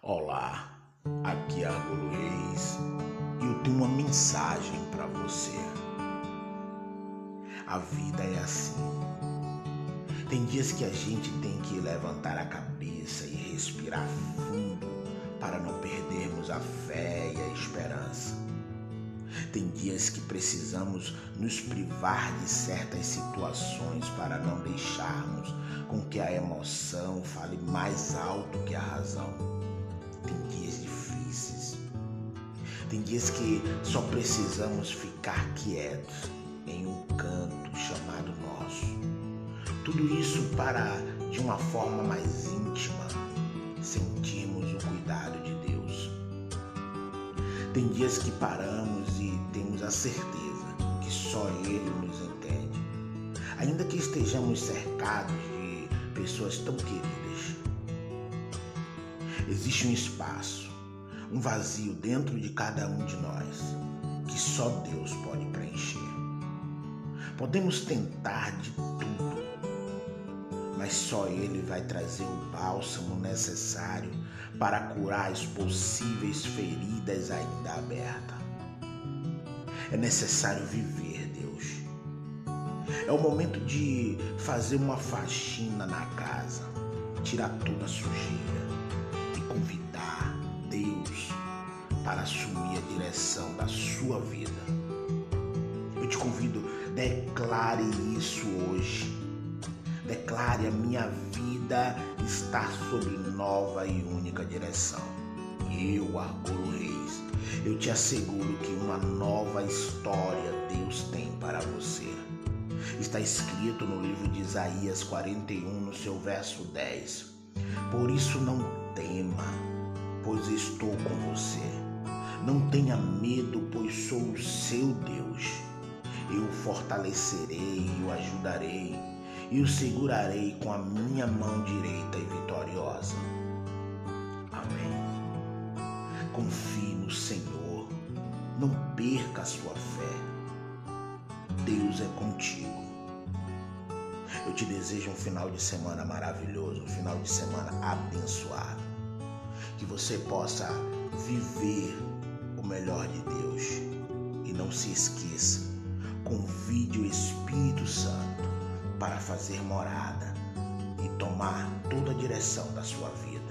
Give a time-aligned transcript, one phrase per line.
[0.00, 0.78] Olá,
[1.24, 2.78] aqui é Argolo Reis
[3.42, 5.58] e eu tenho uma mensagem para você.
[7.66, 8.76] A vida é assim.
[10.30, 14.06] Tem dias que a gente tem que levantar a cabeça e respirar
[14.36, 14.86] fundo
[15.40, 18.36] para não perdermos a fé e a esperança.
[19.52, 25.52] Tem dias que precisamos nos privar de certas situações para não deixarmos
[25.88, 29.27] com que a emoção fale mais alto que a razão.
[32.98, 36.32] Tem dias que só precisamos ficar quietos
[36.66, 38.86] em um canto chamado nosso.
[39.84, 40.96] Tudo isso para,
[41.30, 43.06] de uma forma mais íntima,
[43.80, 46.10] sentirmos o cuidado de Deus.
[47.72, 50.66] Tem dias que paramos e temos a certeza
[51.00, 52.80] que só Ele nos entende,
[53.58, 55.88] ainda que estejamos cercados de
[56.20, 57.18] pessoas tão queridas
[59.48, 60.68] Existe um espaço,
[61.30, 63.76] um vazio dentro de cada um de nós
[64.26, 65.98] que só Deus pode preencher.
[67.36, 69.38] Podemos tentar de tudo,
[70.76, 74.10] mas só Ele vai trazer o bálsamo necessário
[74.58, 78.38] para curar as possíveis feridas ainda abertas.
[79.90, 81.64] É necessário viver, Deus.
[83.06, 86.64] É o momento de fazer uma faxina na casa,
[87.22, 88.67] tirar toda a sujeira
[92.08, 94.50] para assumir a direção da sua vida.
[95.94, 96.62] Eu te convido,
[96.94, 97.82] declare
[98.16, 99.14] isso hoje.
[100.06, 101.94] Declare a minha vida
[102.24, 103.04] está sob
[103.36, 105.02] nova e única direção.
[105.70, 107.22] Eu, Argolo Reis,
[107.66, 112.10] eu te asseguro que uma nova história Deus tem para você.
[112.98, 117.26] Está escrito no livro de Isaías 41, no seu verso 10.
[117.90, 118.64] Por isso não
[118.94, 119.44] tema,
[120.24, 121.77] pois estou com você.
[122.48, 125.52] Não tenha medo, pois sou o seu Deus.
[126.30, 128.96] Eu o fortalecerei o ajudarei,
[129.50, 133.16] e o segurarei com a minha mão direita e vitoriosa.
[134.50, 135.76] Amém.
[136.32, 137.86] Confie no Senhor,
[138.58, 140.86] não perca a sua fé.
[141.66, 142.82] Deus é contigo.
[144.46, 148.80] Eu te desejo um final de semana maravilhoso, um final de semana abençoado.
[149.76, 150.66] Que você possa
[151.26, 151.94] viver
[152.58, 153.62] o melhor de Deus.
[154.44, 155.66] E não se esqueça,
[156.24, 158.42] convide o Espírito Santo
[158.98, 160.34] para fazer morada
[161.04, 163.47] e tomar toda a direção da sua vida.